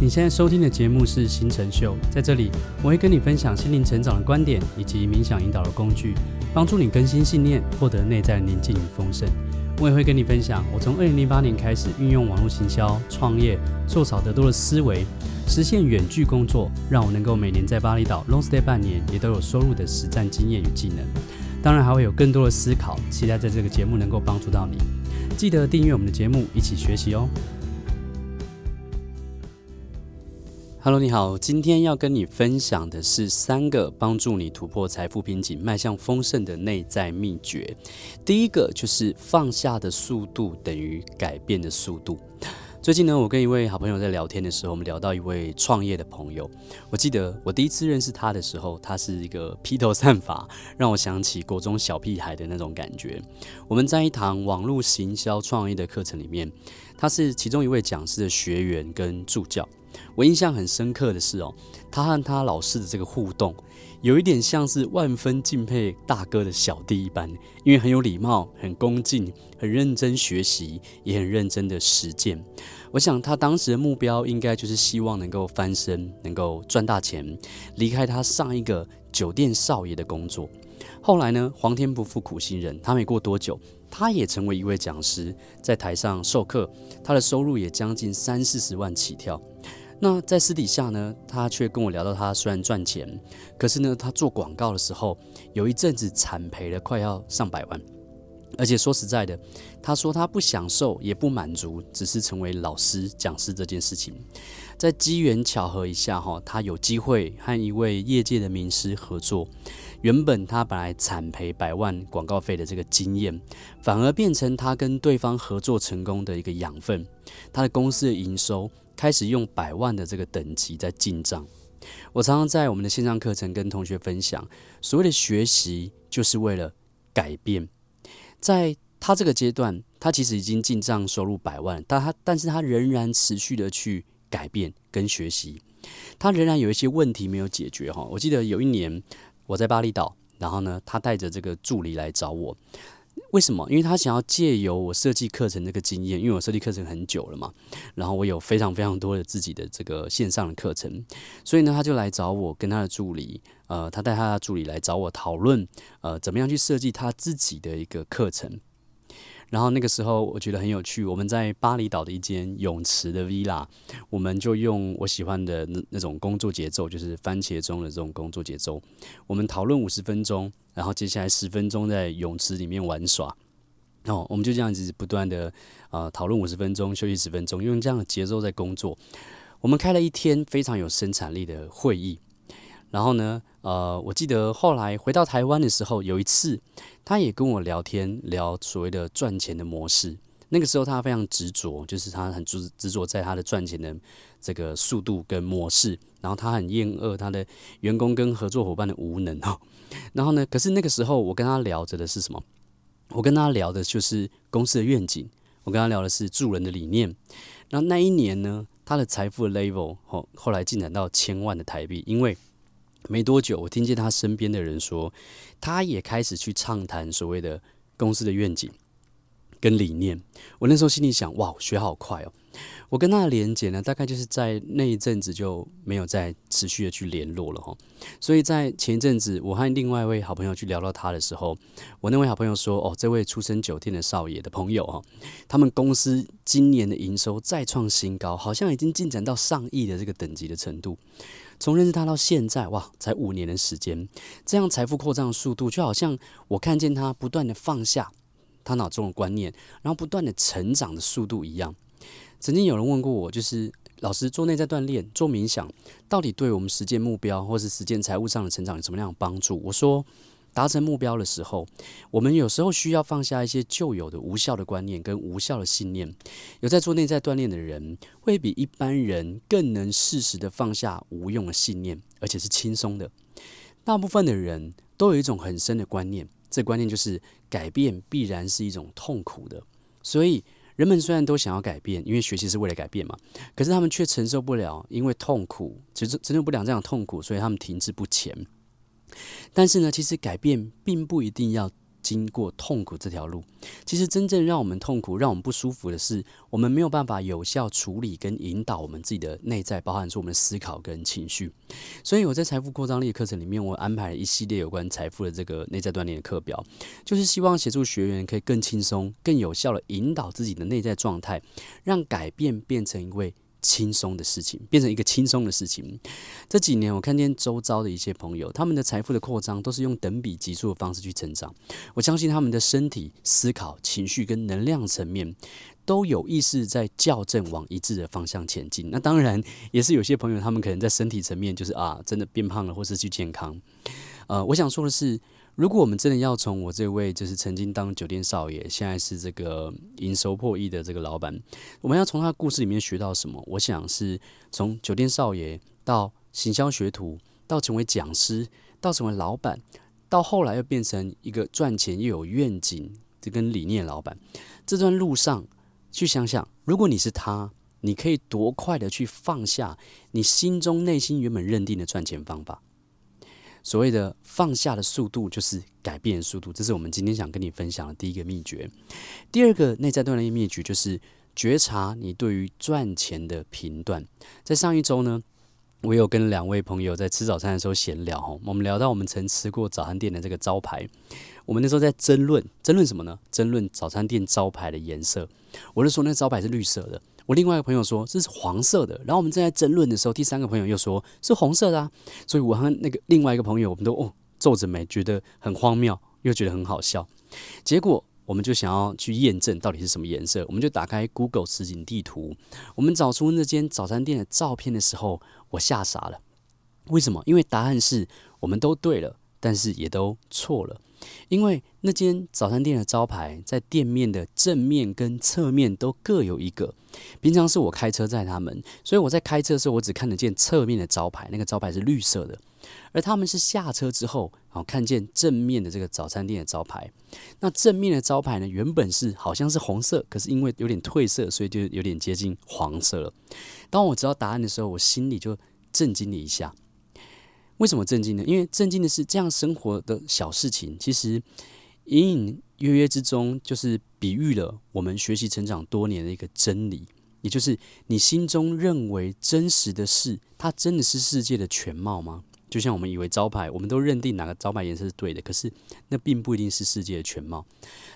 [0.00, 2.50] 你现在收听的节目是《心成秀》，在这里
[2.82, 6.14] 我会跟你分享心灵成长的观点以及冥想引导的工具，
[6.52, 9.28] 帮助你更新信念，获得内在宁静与丰盛。
[9.78, 15.06] 我也会跟你分享我从二零零八年开始运用网络行销创业，做少得多的思维，
[15.46, 20.98] 实现远距工作，让我能够每年在巴厘岛 long stay 半年，也都有收入的实战经验与技能。
[21.62, 24.76] 当然还会有更多的思考，期待在这个节目能够帮助到你。
[25.36, 27.28] 记得订阅我们的节目，一起学习哦。
[30.84, 37.74] Hello，你好，今天要跟你分享的是三个帮助你突破财富瓶颈、迈向丰盛的内在秘诀。
[38.22, 42.18] 第一个就是放下的速度等于改变的速度。
[42.82, 46.50] 最近呢，我跟一位好朋友在聊天的时候，我们聊到一位创业的朋友。
[46.90, 53.22] 我记得我第一次认识他的时候，他是一个披头散发，让我想起国中小屁孩的那种感觉。
[53.66, 56.52] 我们在一堂网络行销创业的课程里面，
[56.98, 59.66] 他是其中一位讲师的学员跟助教。
[60.14, 61.52] 我印象很深刻的是哦，
[61.90, 63.54] 他和他老师的这个互动，
[64.00, 67.28] 有一点像是万分敬佩大哥的小弟一般，
[67.64, 72.42] 因为很有礼貌、很恭敬、很认真学习，也很认真的实践。
[72.92, 77.36] 我想他当时的目标应该就是希望能够翻身，能够赚大钱，
[77.76, 80.48] 离开他上一个酒店少爷的工作。
[81.00, 83.58] 后来呢，皇天不负苦心人，他没过多久，
[83.90, 86.70] 他也成为一位讲师，在台上授课，
[87.02, 89.40] 他的收入也将近三四十万起跳。
[90.04, 93.08] 那在私底下呢，他却跟我聊到，他虽然赚钱，
[93.58, 95.16] 可是呢，他做广告的时候
[95.54, 97.80] 有一阵子惨赔了，快要上百万。
[98.58, 99.36] 而且说实在的，
[99.82, 104.14] 他说他不享受也不满足，只是成为老师讲师这件事情。
[104.76, 109.48] 在机缘巧合一下哈，他有机会和一位业界的名师合作。
[110.02, 113.40] 原本他本来惨赔百万广告费的这个经验，
[113.80, 117.06] 反而变成他跟对方合作成功的一个养分。
[117.50, 118.70] 他的公司的营收。
[118.96, 121.46] 开始用百万的这个等级在进账。
[122.12, 124.48] 我常常在我们的线上课程跟同学分享，
[124.80, 126.72] 所谓的学习就是为了
[127.12, 127.68] 改变。
[128.40, 135.60] 在他这个阶段，他其实已经进账收入百万，但他但是他仍然持续的去改变跟学习，
[136.18, 138.02] 他仍然有一些问题没有解决哈。
[138.10, 139.02] 我记得有一年
[139.46, 142.56] 我在巴厘岛，然后呢，他带着这个助理来找我。
[143.34, 143.68] 为什么？
[143.68, 147.52] 因为他想要借由我设计课程这个经验，因为我设计课程很久了嘛，
[147.96, 151.04] 然后我有非常非常多的自己的这个线上的课程，
[151.44, 155.66] 所以呢，他就来找我跟他的助理，呃，他带他的助理来找我讨论，
[156.00, 158.60] 呃，怎么样去设计他自己的一个课程。
[159.54, 163.64] 然后那个时候我觉得很有趣，我们在巴厘岛的一间泳池的 villa，
[164.10, 168.82] 我们就用我喜欢的那那种工作节奏，就是番茄钟的这种工作节奏，
[169.28, 173.32] 我们讨论五十分钟，然后接下来十分钟在泳池里面玩耍，
[174.06, 175.52] 哦，我们就这样子不断的
[175.90, 178.98] 呃讨论五十分钟，休息十分钟，用这样的节奏在工作。
[179.60, 182.18] 我们开了一天非常有生产力的会议。
[182.94, 186.60] 然后呢，呃，我记得后来回到台湾的时候，有一次
[187.04, 190.16] 他也跟我聊天，聊所谓的赚钱的模式。
[190.50, 193.96] 那个时候他非常执着，就是他很执执着在他的赚钱的
[194.40, 195.98] 这个速度跟模式。
[196.20, 197.44] 然后他很厌恶他的
[197.80, 199.58] 员工跟合作伙伴的无能哦。
[200.14, 202.40] 然后呢，可是那个时候我跟他聊着的是什么？
[203.08, 205.28] 我跟他聊的就是公司的愿景，
[205.64, 207.12] 我跟他聊的是助人的理念。
[207.70, 212.38] 然后那一年呢，他的财富的 level 后后来进展到千万的台币，因为。
[213.08, 215.12] 没多久，我听见他身边的人说，
[215.60, 217.60] 他也开始去畅谈所谓的
[217.96, 218.70] 公司的愿景。
[219.64, 220.20] 跟理念。
[220.58, 222.30] 我那时候心里想，哇，学好快哦！
[222.90, 227.74] 我跟他的连接呢，大概就是在那一阵子就没有再持续的去联络了哈。
[228.20, 231.56] 所以在前一阵子，我和另外一位好朋友去聊到他的时候，
[232.02, 235.02] 我那位好朋友说，哦，这位出身酒店的少爷的朋友哈，
[235.48, 240.98] 他们公司今年的营收再创新高，好像已经进展到上亿的这个等级的程度。
[241.58, 244.06] 从认识他到现在，哇，才五年的时间，
[244.44, 248.12] 这样财富扩张的速度，就好像我看见他不断的放下
[248.64, 249.52] 他脑中的观念，
[249.82, 251.74] 然后不断的成长的速度一样。
[252.40, 255.70] 曾经有人问过我，就是老师做内在锻炼、做冥想，
[256.08, 259.60] 到底对我们实践目标或是实践财务上的成长有什么样的帮助？
[259.64, 260.04] 我说。
[260.54, 261.66] 达成目标的时候，
[262.12, 266.14] 我们有时候需要放下一些旧有的无效的观念跟无效的信念。
[266.60, 273.10] 有在做内在锻炼的人，会比一般人更能适时的放下无用的信念，而且是轻松的。
[273.82, 277.20] 大部分的人都有一种很深的观念，这观念就是
[277.50, 279.60] 改变必然是一种痛苦的。
[280.02, 280.44] 所以
[280.76, 283.16] 人们虽然都想要改变，因为学习是为了改变嘛，
[283.56, 288.46] 可是他们却承受不了，因为痛苦，承受承受不了这样的痛苦，所以他们停滞不前。
[289.52, 291.70] 但是呢，其实改变并不一定要
[292.04, 293.42] 经过痛苦这条路。
[293.84, 301.50] 其实真正让我们痛苦、让我们不舒服的是，我们没有办法有效处理跟引导我们自己的内在，包含说我们的思考跟情绪。
[302.04, 306.62] 所以我在财富扩张力课程里面，我安排了一系列有关财富的这个内在锻炼的课表，
[307.04, 311.40] 就是希望协助学员可以更轻松、更有效的引导自己的内在状态，
[311.82, 313.34] 让改变变成一位。
[313.64, 315.98] 轻松的事情变成一个轻松的事情。
[316.48, 321.52] 这几年，我看见周遭的一些朋友，他们的财富的扩张都是用等比级数的方式去成长。
[321.94, 325.34] 我相信他们的身体、思考、情绪跟能量层面
[325.86, 328.90] 都有意识在校正往一致的方向前进。
[328.90, 333.58] 那当然，也是有些朋友，他们可能在身体层面就是啊，真的变胖了或是去健康。
[334.26, 335.18] 呃，我想说的是。
[335.56, 341.40] 如果我们真的要从我这位就是曾经当酒店少爷，现在是这个营收破亿的这个老板，
[341.80, 343.40] 我们要从他的故事里面学到什么？
[343.46, 344.20] 我想是
[344.50, 348.48] 从酒店少爷到行销学徒，到成为讲师，
[348.80, 349.60] 到成为老板，
[350.08, 354.18] 到后来又变成一个赚钱又有愿景这跟理念老板。
[354.66, 355.46] 这段路上
[355.92, 357.52] 去想想，如果你是他，
[357.82, 359.78] 你可以多快的去放下
[360.10, 362.60] 你心中内心原本认定的赚钱方法。
[363.64, 366.52] 所谓的放下的速度，就是改变的速度。
[366.52, 368.70] 这是我们今天想跟你分享的第一个秘诀。
[369.32, 371.00] 第二个内在锻炼秘诀就是
[371.34, 374.06] 觉察你对于赚钱的频段。
[374.44, 375.22] 在上一周呢，
[375.80, 380.86] 我有跟两位朋友在吃早餐的时候闲聊，我们聊到我们曾吃过早餐店的这个招牌，
[381.44, 383.18] 我们那时候在争论，争论什么呢？
[383.30, 385.28] 争论早餐店招牌的颜色。
[385.74, 387.00] 我就说那招牌是绿色的。
[387.26, 391.90] 我另外一个朋友说这是黄色的，然后我们正在争论的时候，第三个朋友又说是红色的啊，
[392.26, 397.06] 所以我和那个另外一个朋友，我们都哦皱着眉，觉得很荒谬，又觉得很好笑。
[397.62, 402.34] 结果我们就想要去验证到底是什么颜色，我们就打开 Google 实景地图，
[402.74, 405.20] 我们找出那间早餐店的照片的时候，
[405.50, 406.20] 我吓傻了。
[406.88, 407.22] 为什么？
[407.24, 408.06] 因为答案是
[408.40, 410.80] 我们都对了，但是也都错了。
[411.28, 416.74] 因为那间早餐店的招牌在店面的正面跟侧面都各有一个。
[417.20, 422.38] 平常是我开车载他们，所以我在开车的时候，我只看得见侧面的招牌，那个招牌是绿色的。
[422.92, 426.90] 而他们是下车之后，然后看见正面的这个早餐店的招牌。
[427.40, 433.12] 那正面的招牌呢，原本是好像是红色，可是因为有点褪色，所以就有点接近黄色了。
[433.68, 435.36] 当我知道答案的时候，我心里就
[435.70, 436.54] 震惊了一下。
[437.58, 438.24] 为什么震惊呢？
[438.26, 441.22] 因为震惊的是这样生活的小事情，其实
[441.86, 446.86] 隐隐约约之中，就是比喻了我们学习成长多年的一个真理，
[447.20, 452.24] 也就是你心中认为真实的事，它真的是世界的全貌吗？
[452.50, 455.52] 就像我们以为招牌，我们都认定哪个招牌颜色是对的，可是
[455.88, 457.44] 那并不一定是世界的全貌。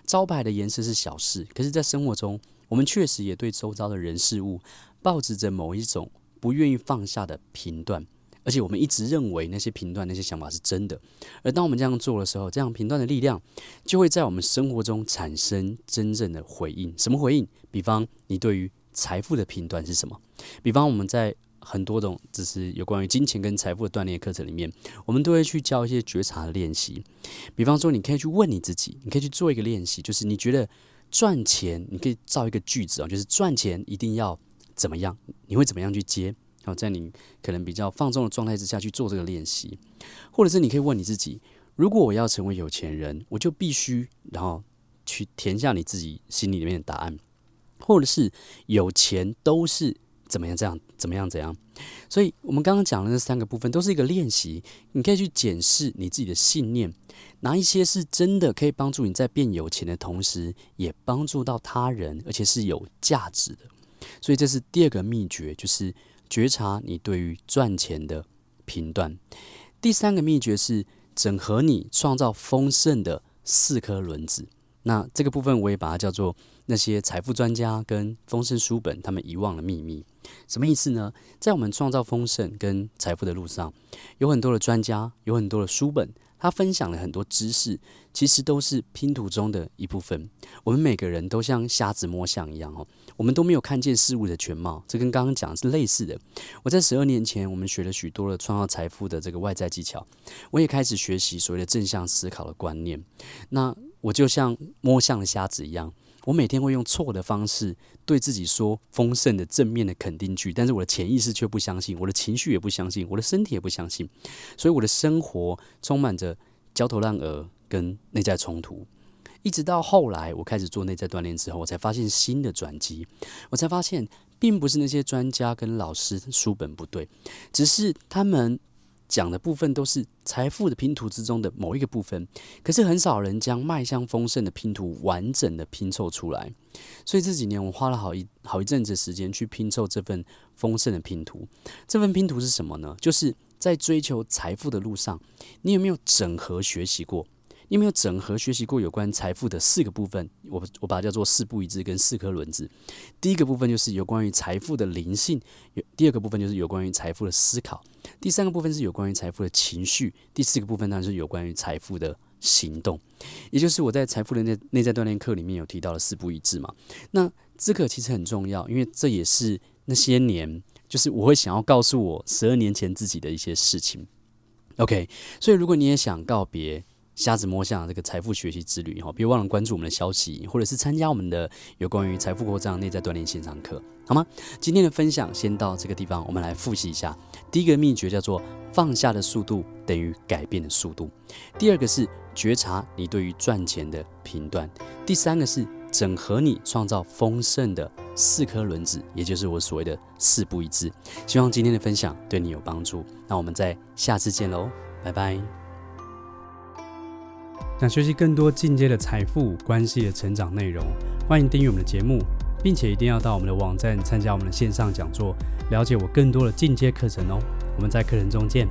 [0.05, 4.61] 招牌的颜色是小事，可是，在生活中，我们确实也对周遭的人事物，
[5.01, 8.05] 抱持着某一种不愿意放下的评断。
[8.49, 10.99] 而且我们一直认为那些评断、那些想法是真的，
[11.43, 13.39] 而当我们这样做的时候，这样评断的力量
[13.85, 16.95] 就会在我们生活中产生真正的回应。
[16.97, 17.47] 什么回应？
[17.71, 20.19] 比方你对于财富的评断是什么？
[20.63, 24.73] 比方我们在很多种只是有关于金钱跟财富的锻炼课程里面，
[25.05, 27.05] 我们都会去教一些觉察的练习。
[27.55, 30.67] 比方说，你可以去问你自己，你可以去做一个练习，就是你觉得
[31.11, 34.41] 赚钱，你可以造一个句子啊，就是赚钱一定要
[34.75, 35.19] 怎么样？
[35.49, 36.35] 你会怎么样去接？
[36.75, 37.13] 在你
[37.43, 39.79] 可能比较放松的状态之下去做这个练习，
[40.31, 41.41] 或者是你可以问你自己：
[41.77, 44.63] 如果我要成为有钱人，我就必须，然后
[45.07, 47.17] 去填下你自己心里里面的答案，
[47.81, 48.31] 或者是
[48.67, 51.57] 有钱都是怎么样这样怎么样怎样。
[52.09, 56.93] 所以，我们刚刚讲的那三个部分都是一个练习，你可以去检视你自己的信念，
[57.41, 63.61] 哪一些是真的可以帮助你在变有钱的同时，也帮助到他人，而且是有价值的。
[64.21, 65.95] 所以，这是第二个秘诀，就是。
[66.29, 68.25] 觉察你对于赚钱的
[68.65, 69.19] 评断。
[69.81, 74.49] 第三个秘诀是整合你创造丰盛的四颗轮子。
[74.83, 76.35] 那这个部分我也把它叫做
[76.67, 80.05] 那些财富专家跟丰盛书本他们遗忘的秘密。
[80.47, 81.13] 什么意思呢？
[81.39, 83.73] 在我们创造丰盛跟财富的路上，
[84.19, 86.09] 有很多的专家，有很多的书本。
[86.39, 87.79] 他分享了很多知识，
[88.13, 90.29] 其实都是拼图中的一部分。
[90.65, 94.83] 我们每个人都像瞎子摸象一样哦，我们都没有看见事物的全貌。
[94.87, 96.19] 这跟刚刚讲是类似的。
[96.63, 100.07] 我在十二年前，我们学了许多的创造财富的这个外在技巧，
[100.51, 103.03] 我也开始学习所谓的正向思考的观念。
[103.51, 105.93] 那我就像摸象的瞎子一样。
[106.29, 114.07] 我每天会用错的方式对自己说丰盛的正面的肯定句，但是我的潜意识却不相信，我的情绪也不相信，我的身体也不相信，
[114.55, 116.37] 所以我的生活充满着
[116.75, 118.87] 焦头烂额跟内在冲突。
[119.43, 123.07] 一直到后来我开始做内在锻炼之后，我才发现新的转机，
[123.49, 124.07] 我才发现
[124.39, 127.09] 并不是那些专家跟老师书本不对，
[127.55, 128.61] 只是他们
[129.09, 132.29] 讲的部分都是财富的拼图之中的某一个部分，
[132.63, 136.53] 可是很少人将迈向丰盛的拼图完整的拼凑出来。
[137.05, 140.25] 所以这几年我花了好一好一阵子时间去拼凑这份
[140.55, 141.49] 丰盛的拼图。
[141.87, 142.95] 这份拼图是什么呢？
[143.01, 145.19] 就是在追求财富的路上，
[145.63, 147.27] 你有没有整合学习过？
[147.69, 150.29] 你有没有整合学习过有关财富的四个部分？
[150.49, 152.69] 我我把它叫做四不一致跟四颗轮子。
[153.21, 155.39] 第一个部分就是有关于财富的灵性，
[155.95, 157.83] 第二个部分就是有关于财富的思考，
[158.21, 162.99] 第三个部分是有关于财富的情绪，第四个部分当然是有关于财富的行动。
[163.51, 166.75] 也就是我在财富的内内在锻炼课里面有提到的四不一致嘛。
[167.11, 174.07] 那这个其实很重要，因为这也是那些年就是我会想要告诉我十二年前自己的一些事情。
[174.79, 175.07] OK，
[175.39, 176.83] 所以如果你也想告别。
[177.19, 184.25] 瞎子摸象这个财富学习之旅哈，别忘了关注我们的消息，或者是参加我们的有关于财富扩张内在锻炼线上课，好吗？
[184.61, 187.17] 今天的分享先到这个地方，我们来复习一下。
[187.51, 188.41] 第一个秘诀叫做
[188.73, 191.11] 放下的速度等于改变的速度。
[191.59, 194.71] 第二个是觉察你对于赚钱的频段。
[195.05, 200.89] 第三个是整合你创造丰盛的四颗轮子，也就是我所谓的四不一致。
[201.27, 203.05] 希望今天的分享对你有帮助。
[203.27, 204.71] 那我们在下次见喽，
[205.03, 205.68] 拜拜。
[207.79, 210.85] 想学习更多进阶的财富关系的成长内容，
[211.29, 212.19] 欢迎订阅我们的节目，
[212.61, 215.33] 并且一定要到我们的网站参加我们的线上讲座，
[215.71, 217.39] 了解我更多的进阶课程哦。
[217.77, 218.67] 我们在课程中见。